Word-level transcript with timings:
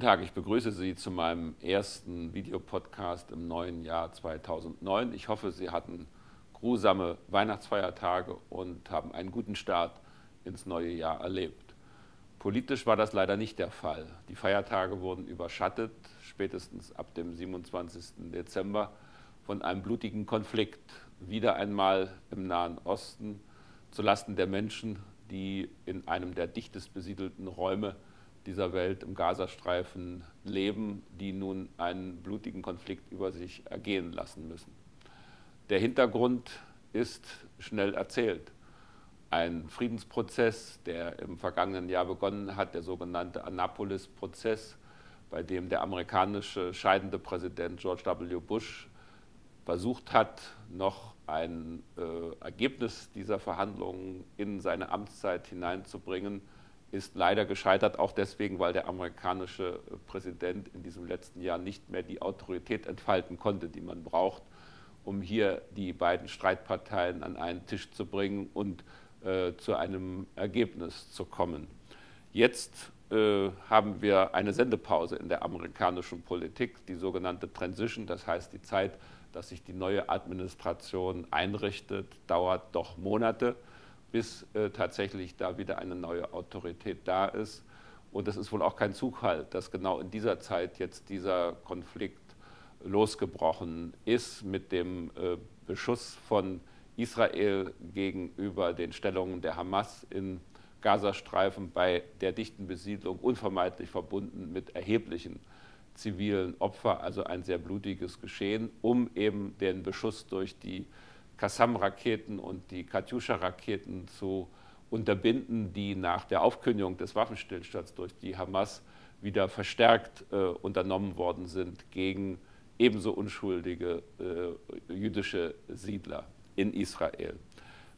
Tag, 0.00 0.22
ich 0.22 0.32
begrüße 0.32 0.72
Sie 0.72 0.94
zu 0.94 1.10
meinem 1.10 1.54
ersten 1.60 2.32
Videopodcast 2.32 3.30
im 3.30 3.48
neuen 3.48 3.84
Jahr 3.84 4.12
2009. 4.12 5.12
Ich 5.12 5.28
hoffe, 5.28 5.52
Sie 5.52 5.70
hatten 5.70 6.06
grusame 6.52 7.18
Weihnachtsfeiertage 7.28 8.36
und 8.50 8.90
haben 8.90 9.12
einen 9.12 9.30
guten 9.30 9.54
Start 9.54 10.00
ins 10.44 10.64
neue 10.64 10.90
Jahr 10.90 11.20
erlebt. 11.20 11.74
Politisch 12.38 12.86
war 12.86 12.96
das 12.96 13.12
leider 13.12 13.36
nicht 13.36 13.58
der 13.58 13.70
Fall. 13.70 14.06
Die 14.28 14.34
Feiertage 14.34 15.00
wurden 15.00 15.26
überschattet, 15.26 15.92
spätestens 16.22 16.94
ab 16.96 17.14
dem 17.14 17.34
27. 17.34 18.30
Dezember, 18.32 18.92
von 19.42 19.62
einem 19.62 19.82
blutigen 19.82 20.24
Konflikt, 20.24 20.92
wieder 21.20 21.56
einmal 21.56 22.10
im 22.30 22.46
Nahen 22.46 22.78
Osten, 22.84 23.40
zulasten 23.90 24.34
der 24.36 24.46
Menschen, 24.46 24.98
die 25.30 25.68
in 25.84 26.08
einem 26.08 26.34
der 26.34 26.46
dichtest 26.46 26.94
besiedelten 26.94 27.46
Räume 27.48 27.96
dieser 28.46 28.72
Welt 28.72 29.02
im 29.02 29.14
Gazastreifen 29.14 30.24
leben, 30.44 31.02
die 31.18 31.32
nun 31.32 31.68
einen 31.78 32.22
blutigen 32.22 32.62
Konflikt 32.62 33.10
über 33.10 33.32
sich 33.32 33.62
ergehen 33.70 34.12
lassen 34.12 34.48
müssen. 34.48 34.72
Der 35.70 35.78
Hintergrund 35.78 36.50
ist 36.92 37.26
schnell 37.58 37.94
erzählt. 37.94 38.52
Ein 39.30 39.68
Friedensprozess, 39.68 40.80
der 40.84 41.18
im 41.18 41.38
vergangenen 41.38 41.88
Jahr 41.88 42.04
begonnen 42.04 42.54
hat, 42.54 42.74
der 42.74 42.82
sogenannte 42.82 43.44
Annapolis-Prozess, 43.44 44.76
bei 45.30 45.42
dem 45.42 45.68
der 45.68 45.80
amerikanische 45.80 46.72
scheidende 46.72 47.18
Präsident 47.18 47.80
George 47.80 48.02
W. 48.04 48.38
Bush 48.38 48.88
versucht 49.64 50.12
hat, 50.12 50.42
noch 50.70 51.14
ein 51.26 51.82
äh, 51.96 52.44
Ergebnis 52.44 53.10
dieser 53.12 53.38
Verhandlungen 53.38 54.24
in 54.36 54.60
seine 54.60 54.90
Amtszeit 54.90 55.46
hineinzubringen, 55.46 56.42
ist 56.94 57.16
leider 57.16 57.44
gescheitert, 57.44 57.98
auch 57.98 58.12
deswegen, 58.12 58.60
weil 58.60 58.72
der 58.72 58.86
amerikanische 58.86 59.80
Präsident 60.06 60.68
in 60.74 60.84
diesem 60.84 61.06
letzten 61.06 61.42
Jahr 61.42 61.58
nicht 61.58 61.90
mehr 61.90 62.04
die 62.04 62.22
Autorität 62.22 62.86
entfalten 62.86 63.36
konnte, 63.36 63.68
die 63.68 63.80
man 63.80 64.04
braucht, 64.04 64.42
um 65.04 65.20
hier 65.20 65.62
die 65.76 65.92
beiden 65.92 66.28
Streitparteien 66.28 67.24
an 67.24 67.36
einen 67.36 67.66
Tisch 67.66 67.90
zu 67.90 68.06
bringen 68.06 68.48
und 68.54 68.84
äh, 69.24 69.54
zu 69.56 69.74
einem 69.74 70.28
Ergebnis 70.36 71.10
zu 71.10 71.24
kommen. 71.24 71.66
Jetzt 72.32 72.92
äh, 73.10 73.50
haben 73.68 74.00
wir 74.00 74.32
eine 74.34 74.52
Sendepause 74.52 75.16
in 75.16 75.28
der 75.28 75.42
amerikanischen 75.42 76.22
Politik, 76.22 76.86
die 76.86 76.94
sogenannte 76.94 77.52
Transition, 77.52 78.06
das 78.06 78.26
heißt 78.26 78.52
die 78.52 78.62
Zeit, 78.62 78.96
dass 79.32 79.48
sich 79.48 79.64
die 79.64 79.72
neue 79.72 80.08
Administration 80.08 81.26
einrichtet, 81.32 82.06
dauert 82.28 82.72
doch 82.72 82.96
Monate 82.98 83.56
bis 84.12 84.46
äh, 84.54 84.70
tatsächlich 84.70 85.36
da 85.36 85.58
wieder 85.58 85.78
eine 85.78 85.94
neue 85.94 86.32
Autorität 86.32 86.98
da 87.04 87.26
ist. 87.26 87.64
Und 88.12 88.28
es 88.28 88.36
ist 88.36 88.52
wohl 88.52 88.62
auch 88.62 88.76
kein 88.76 88.94
Zufall, 88.94 89.46
dass 89.50 89.70
genau 89.70 89.98
in 89.98 90.10
dieser 90.10 90.38
Zeit 90.38 90.78
jetzt 90.78 91.08
dieser 91.08 91.54
Konflikt 91.64 92.20
losgebrochen 92.84 93.94
ist 94.04 94.44
mit 94.44 94.70
dem 94.70 95.10
äh, 95.16 95.36
Beschuss 95.66 96.16
von 96.28 96.60
Israel 96.96 97.74
gegenüber 97.92 98.72
den 98.72 98.92
Stellungen 98.92 99.40
der 99.40 99.56
Hamas 99.56 100.06
in 100.10 100.40
Gazastreifen 100.80 101.72
bei 101.72 102.02
der 102.20 102.32
dichten 102.32 102.66
Besiedlung 102.66 103.18
unvermeidlich 103.18 103.88
verbunden 103.88 104.52
mit 104.52 104.76
erheblichen 104.76 105.40
zivilen 105.94 106.54
Opfern, 106.58 106.98
also 106.98 107.24
ein 107.24 107.42
sehr 107.42 107.58
blutiges 107.58 108.20
Geschehen, 108.20 108.70
um 108.82 109.10
eben 109.14 109.56
den 109.58 109.82
Beschuss 109.82 110.26
durch 110.26 110.58
die 110.58 110.86
Kassam-Raketen 111.36 112.38
und 112.38 112.70
die 112.70 112.84
Katyusha-Raketen 112.84 114.08
zu 114.08 114.48
unterbinden, 114.90 115.72
die 115.72 115.94
nach 115.94 116.24
der 116.24 116.42
Aufkündigung 116.42 116.96
des 116.96 117.14
Waffenstillstands 117.14 117.94
durch 117.94 118.16
die 118.18 118.36
Hamas 118.36 118.82
wieder 119.20 119.48
verstärkt 119.48 120.24
äh, 120.30 120.36
unternommen 120.36 121.16
worden 121.16 121.46
sind 121.46 121.90
gegen 121.90 122.38
ebenso 122.78 123.12
unschuldige 123.12 124.02
äh, 124.18 124.92
jüdische 124.92 125.54
Siedler 125.68 126.26
in 126.56 126.72
Israel. 126.72 127.34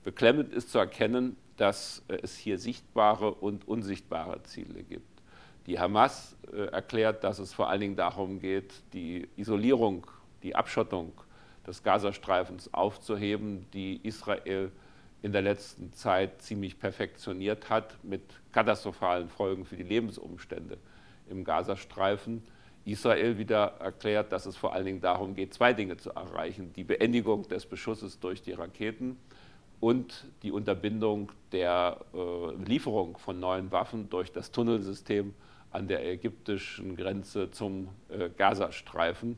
Beklemmend 0.04 0.52
ist 0.52 0.70
zu 0.70 0.78
erkennen, 0.78 1.36
dass 1.56 2.02
äh, 2.08 2.18
es 2.22 2.36
hier 2.36 2.58
sichtbare 2.58 3.34
und 3.34 3.66
unsichtbare 3.66 4.42
Ziele 4.44 4.82
gibt. 4.82 5.22
Die 5.66 5.78
Hamas 5.80 6.36
äh, 6.52 6.66
erklärt, 6.66 7.24
dass 7.24 7.38
es 7.38 7.52
vor 7.52 7.68
allen 7.68 7.80
Dingen 7.80 7.96
darum 7.96 8.38
geht, 8.38 8.74
die 8.92 9.28
Isolierung, 9.36 10.06
die 10.42 10.54
Abschottung 10.54 11.12
des 11.66 11.82
Gazastreifens 11.82 12.72
aufzuheben, 12.72 13.66
die 13.72 14.00
Israel 14.02 14.70
in 15.22 15.32
der 15.32 15.42
letzten 15.42 15.92
Zeit 15.92 16.42
ziemlich 16.42 16.78
perfektioniert 16.78 17.70
hat, 17.70 17.96
mit 18.04 18.22
katastrophalen 18.52 19.28
Folgen 19.28 19.64
für 19.64 19.76
die 19.76 19.82
Lebensumstände 19.82 20.78
im 21.28 21.44
Gazastreifen. 21.44 22.42
Israel 22.84 23.36
wieder 23.36 23.74
erklärt, 23.80 24.30
dass 24.30 24.46
es 24.46 24.56
vor 24.56 24.72
allen 24.72 24.84
Dingen 24.84 25.00
darum 25.00 25.34
geht, 25.34 25.52
zwei 25.52 25.72
Dinge 25.72 25.96
zu 25.96 26.10
erreichen. 26.10 26.72
Die 26.74 26.84
Beendigung 26.84 27.48
des 27.48 27.66
Beschusses 27.66 28.20
durch 28.20 28.42
die 28.42 28.52
Raketen 28.52 29.16
und 29.80 30.26
die 30.42 30.52
Unterbindung 30.52 31.32
der 31.50 31.98
äh, 32.14 32.54
Lieferung 32.64 33.18
von 33.18 33.40
neuen 33.40 33.72
Waffen 33.72 34.08
durch 34.08 34.32
das 34.32 34.52
Tunnelsystem 34.52 35.34
an 35.72 35.88
der 35.88 36.06
ägyptischen 36.06 36.96
Grenze 36.96 37.50
zum 37.50 37.88
äh, 38.08 38.30
Gazastreifen. 38.30 39.36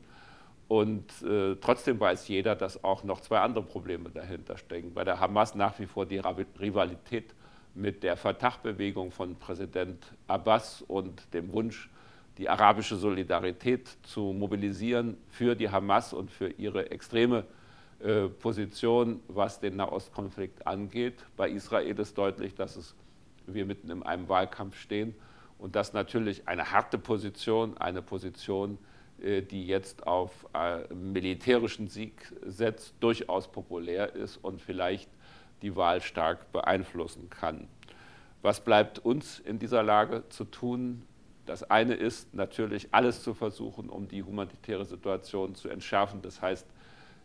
Und 0.69 1.23
äh, 1.23 1.55
trotzdem 1.55 1.99
weiß 1.99 2.27
jeder, 2.27 2.55
dass 2.55 2.83
auch 2.83 3.03
noch 3.03 3.21
zwei 3.21 3.39
andere 3.39 3.63
Probleme 3.63 4.11
dahinter 4.11 4.55
stecken. 4.55 4.93
Bei 4.93 5.03
der 5.03 5.19
Hamas 5.19 5.55
nach 5.55 5.79
wie 5.79 5.87
vor 5.87 6.05
die 6.05 6.19
Rivalität 6.19 7.33
mit 7.73 8.03
der 8.03 8.15
Fatah-Bewegung 8.15 9.11
von 9.11 9.35
Präsident 9.35 10.05
Abbas 10.27 10.83
und 10.83 11.33
dem 11.33 11.51
Wunsch, 11.53 11.89
die 12.37 12.47
arabische 12.47 12.97
Solidarität 12.97 13.89
zu 14.03 14.31
mobilisieren 14.31 15.17
für 15.27 15.55
die 15.55 15.69
Hamas 15.69 16.13
und 16.13 16.29
für 16.29 16.49
ihre 16.49 16.91
extreme 16.91 17.45
äh, 17.99 18.27
Position, 18.27 19.21
was 19.27 19.59
den 19.59 19.75
Nahostkonflikt 19.75 20.67
angeht. 20.67 21.15
Bei 21.35 21.49
Israel 21.49 21.97
ist 21.99 22.15
deutlich, 22.15 22.53
dass 22.53 22.75
es, 22.75 22.95
wir 23.47 23.65
mitten 23.65 23.89
in 23.89 24.03
einem 24.03 24.29
Wahlkampf 24.29 24.79
stehen 24.79 25.15
und 25.57 25.75
dass 25.75 25.93
natürlich 25.93 26.47
eine 26.47 26.71
harte 26.71 26.99
Position, 26.99 27.75
eine 27.77 28.03
Position, 28.03 28.77
die 29.41 29.67
jetzt 29.67 30.07
auf 30.07 30.47
äh, 30.53 30.93
militärischen 30.93 31.87
Sieg 31.87 32.33
setzt, 32.45 32.95
durchaus 32.99 33.51
populär 33.51 34.15
ist 34.15 34.37
und 34.37 34.61
vielleicht 34.61 35.09
die 35.61 35.75
Wahl 35.75 36.01
stark 36.01 36.51
beeinflussen 36.51 37.29
kann. 37.29 37.67
Was 38.41 38.63
bleibt 38.63 38.99
uns 38.99 39.39
in 39.39 39.59
dieser 39.59 39.83
Lage 39.83 40.23
zu 40.29 40.45
tun? 40.45 41.03
Das 41.45 41.69
eine 41.69 41.95
ist 41.95 42.33
natürlich 42.33 42.87
alles 42.91 43.23
zu 43.23 43.33
versuchen, 43.33 43.89
um 43.89 44.07
die 44.07 44.23
humanitäre 44.23 44.85
Situation 44.85 45.55
zu 45.55 45.67
entschärfen. 45.67 46.21
Das 46.21 46.41
heißt, 46.41 46.65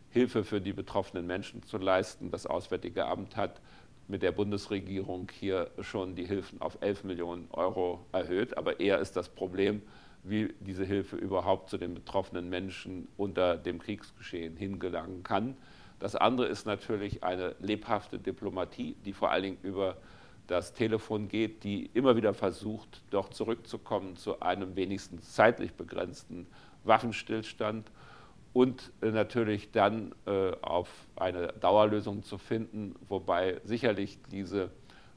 Hilfe 0.09 0.43
für 0.43 0.59
die 0.59 0.73
betroffenen 0.73 1.27
Menschen 1.27 1.63
zu 1.63 1.77
leisten. 1.77 2.31
Das 2.31 2.45
Auswärtige 2.45 3.05
Amt 3.05 3.37
hat 3.37 3.61
mit 4.07 4.21
der 4.21 4.31
Bundesregierung 4.31 5.29
hier 5.31 5.71
schon 5.81 6.15
die 6.15 6.25
Hilfen 6.25 6.61
auf 6.61 6.77
11 6.81 7.03
Millionen 7.03 7.47
Euro 7.51 8.05
erhöht. 8.11 8.57
Aber 8.57 8.79
eher 8.79 8.99
ist 8.99 9.15
das 9.15 9.29
Problem, 9.29 9.81
wie 10.27 10.53
diese 10.59 10.83
Hilfe 10.83 11.15
überhaupt 11.15 11.69
zu 11.69 11.77
den 11.77 11.93
betroffenen 11.93 12.49
Menschen 12.49 13.07
unter 13.17 13.57
dem 13.57 13.79
Kriegsgeschehen 13.79 14.57
hingelangen 14.57 15.23
kann. 15.23 15.55
Das 15.99 16.15
andere 16.15 16.47
ist 16.47 16.65
natürlich 16.65 17.23
eine 17.23 17.55
lebhafte 17.59 18.19
Diplomatie, 18.19 18.95
die 19.05 19.13
vor 19.13 19.31
allen 19.31 19.43
Dingen 19.43 19.57
über 19.63 19.97
das 20.47 20.73
Telefon 20.73 21.27
geht, 21.27 21.63
die 21.63 21.89
immer 21.93 22.15
wieder 22.15 22.33
versucht, 22.33 23.01
doch 23.09 23.29
zurückzukommen 23.29 24.15
zu 24.15 24.41
einem 24.41 24.75
wenigstens 24.75 25.33
zeitlich 25.33 25.73
begrenzten 25.73 26.47
Waffenstillstand 26.83 27.89
und 28.53 28.91
äh, 29.01 29.11
natürlich 29.11 29.71
dann 29.71 30.13
äh, 30.25 30.51
auf 30.61 30.89
eine 31.15 31.47
Dauerlösung 31.47 32.23
zu 32.23 32.37
finden, 32.37 32.95
wobei 33.09 33.59
sicherlich 33.63 34.17
diese 34.31 34.69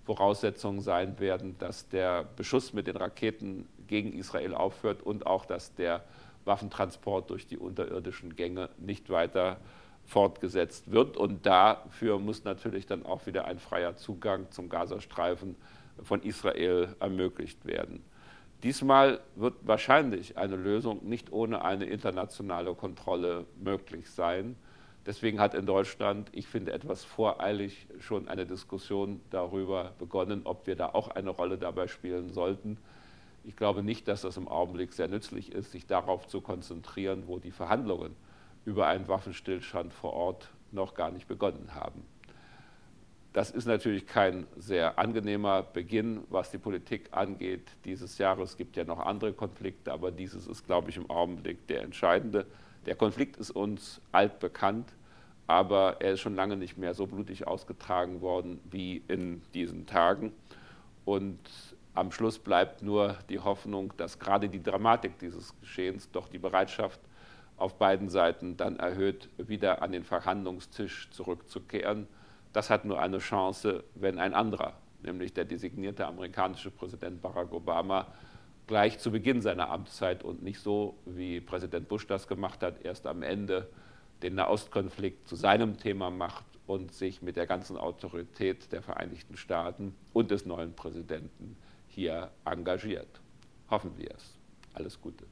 Voraussetzungen 0.04 0.81
sein 0.81 1.20
werden, 1.20 1.56
dass 1.58 1.88
der 1.88 2.25
Beschuss 2.25 2.72
mit 2.72 2.87
den 2.87 2.96
Raketen 2.96 3.66
gegen 3.88 4.12
Israel 4.12 4.55
aufhört 4.55 5.02
und 5.02 5.26
auch, 5.26 5.44
dass 5.44 5.75
der 5.75 6.05
Waffentransport 6.44 7.31
durch 7.31 7.46
die 7.46 7.58
unterirdischen 7.58 8.37
Gänge 8.37 8.70
nicht 8.79 9.11
weiter 9.11 9.58
fortgesetzt 10.05 10.90
wird. 10.90 11.17
Und 11.17 11.46
dafür 11.46 12.19
muss 12.19 12.44
natürlich 12.44 12.87
dann 12.87 13.05
auch 13.05 13.26
wieder 13.26 13.44
ein 13.44 13.58
freier 13.58 13.96
Zugang 13.96 14.50
zum 14.50 14.69
Gazastreifen 14.69 15.56
von 16.02 16.23
Israel 16.23 16.94
ermöglicht 17.00 17.64
werden. 17.67 18.02
Diesmal 18.62 19.20
wird 19.37 19.55
wahrscheinlich 19.62 20.37
eine 20.37 20.56
Lösung 20.56 21.08
nicht 21.08 21.31
ohne 21.32 21.64
eine 21.64 21.85
internationale 21.85 22.75
Kontrolle 22.75 23.44
möglich 23.62 24.11
sein. 24.11 24.56
Deswegen 25.06 25.38
hat 25.38 25.55
in 25.55 25.64
Deutschland, 25.64 26.29
ich 26.32 26.49
finde 26.49 26.73
etwas 26.73 27.05
voreilig, 27.05 27.87
schon 28.00 28.26
eine 28.29 28.46
Diskussion 28.46 29.20
darüber 29.31 29.93
begonnen, 29.99 30.43
ob 30.44 30.67
wir 30.67 30.75
da 30.75 30.87
auch 30.87 31.08
eine 31.08 31.31
Rolle 31.31 31.56
dabei 31.56 31.87
spielen 31.87 32.31
sollten. 32.31 32.79
Ich 33.48 33.56
glaube 33.56 33.82
nicht, 33.82 34.06
dass 34.08 34.20
das 34.20 34.36
im 34.36 34.46
Augenblick 34.46 34.92
sehr 34.92 35.08
nützlich 35.08 35.52
ist, 35.52 35.72
sich 35.72 35.86
darauf 35.86 36.26
zu 36.26 36.42
konzentrieren, 36.42 37.22
wo 37.28 37.38
die 37.38 37.50
Verhandlungen 37.50 38.14
über 38.66 38.88
einen 38.88 39.08
Waffenstillstand 39.08 39.94
vor 39.94 40.12
Ort 40.12 40.50
noch 40.70 40.92
gar 40.92 41.10
nicht 41.10 41.26
begonnen 41.26 41.74
haben. 41.74 42.02
Das 43.32 43.50
ist 43.50 43.64
natürlich 43.64 44.06
kein 44.06 44.46
sehr 44.58 44.98
angenehmer 44.98 45.62
Beginn, 45.62 46.24
was 46.28 46.50
die 46.50 46.58
Politik 46.58 47.08
angeht 47.12 47.62
dieses 47.86 48.18
Jahres. 48.18 48.50
Es 48.50 48.56
gibt 48.58 48.76
ja 48.76 48.84
noch 48.84 48.98
andere 48.98 49.32
Konflikte, 49.32 49.92
aber 49.92 50.10
dieses 50.10 50.46
ist, 50.46 50.66
glaube 50.66 50.90
ich, 50.90 50.98
im 50.98 51.08
Augenblick 51.08 51.66
der 51.68 51.84
entscheidende. 51.84 52.44
Der 52.84 52.96
Konflikt 52.96 53.38
ist 53.38 53.50
uns 53.50 54.02
altbekannt, 54.12 54.92
aber 55.46 56.02
er 56.02 56.12
ist 56.12 56.20
schon 56.20 56.34
lange 56.34 56.58
nicht 56.58 56.76
mehr 56.76 56.92
so 56.92 57.06
blutig 57.06 57.46
ausgetragen 57.46 58.20
worden 58.20 58.60
wie 58.70 59.02
in 59.08 59.40
diesen 59.54 59.86
Tagen. 59.86 60.34
Und 61.06 61.38
am 61.98 62.12
Schluss 62.12 62.38
bleibt 62.38 62.82
nur 62.82 63.16
die 63.28 63.40
Hoffnung, 63.40 63.92
dass 63.96 64.18
gerade 64.18 64.48
die 64.48 64.62
Dramatik 64.62 65.18
dieses 65.18 65.58
Geschehens 65.60 66.10
doch 66.10 66.28
die 66.28 66.38
Bereitschaft 66.38 67.00
auf 67.56 67.76
beiden 67.76 68.08
Seiten 68.08 68.56
dann 68.56 68.78
erhöht, 68.78 69.28
wieder 69.36 69.82
an 69.82 69.92
den 69.92 70.04
Verhandlungstisch 70.04 71.10
zurückzukehren. 71.10 72.06
Das 72.52 72.70
hat 72.70 72.84
nur 72.84 73.00
eine 73.00 73.18
Chance, 73.18 73.84
wenn 73.94 74.18
ein 74.18 74.32
anderer, 74.32 74.74
nämlich 75.02 75.34
der 75.34 75.44
designierte 75.44 76.06
amerikanische 76.06 76.70
Präsident 76.70 77.20
Barack 77.20 77.52
Obama, 77.52 78.06
gleich 78.66 78.98
zu 78.98 79.10
Beginn 79.10 79.42
seiner 79.42 79.70
Amtszeit 79.70 80.22
und 80.22 80.42
nicht 80.42 80.60
so, 80.60 80.96
wie 81.04 81.40
Präsident 81.40 81.88
Bush 81.88 82.06
das 82.06 82.28
gemacht 82.28 82.62
hat, 82.62 82.84
erst 82.84 83.06
am 83.06 83.22
Ende 83.22 83.68
den 84.22 84.34
Nahostkonflikt 84.34 85.26
zu 85.26 85.36
seinem 85.36 85.78
Thema 85.78 86.10
macht 86.10 86.44
und 86.68 86.92
sich 86.92 87.22
mit 87.22 87.36
der 87.36 87.46
ganzen 87.46 87.78
Autorität 87.78 88.70
der 88.72 88.82
Vereinigten 88.82 89.36
Staaten 89.36 89.94
und 90.12 90.30
des 90.30 90.44
neuen 90.44 90.74
Präsidenten 90.74 91.56
hier 91.88 92.30
engagiert. 92.44 93.20
Hoffen 93.70 93.96
wir 93.96 94.10
es. 94.14 94.36
Alles 94.74 95.00
Gute. 95.00 95.24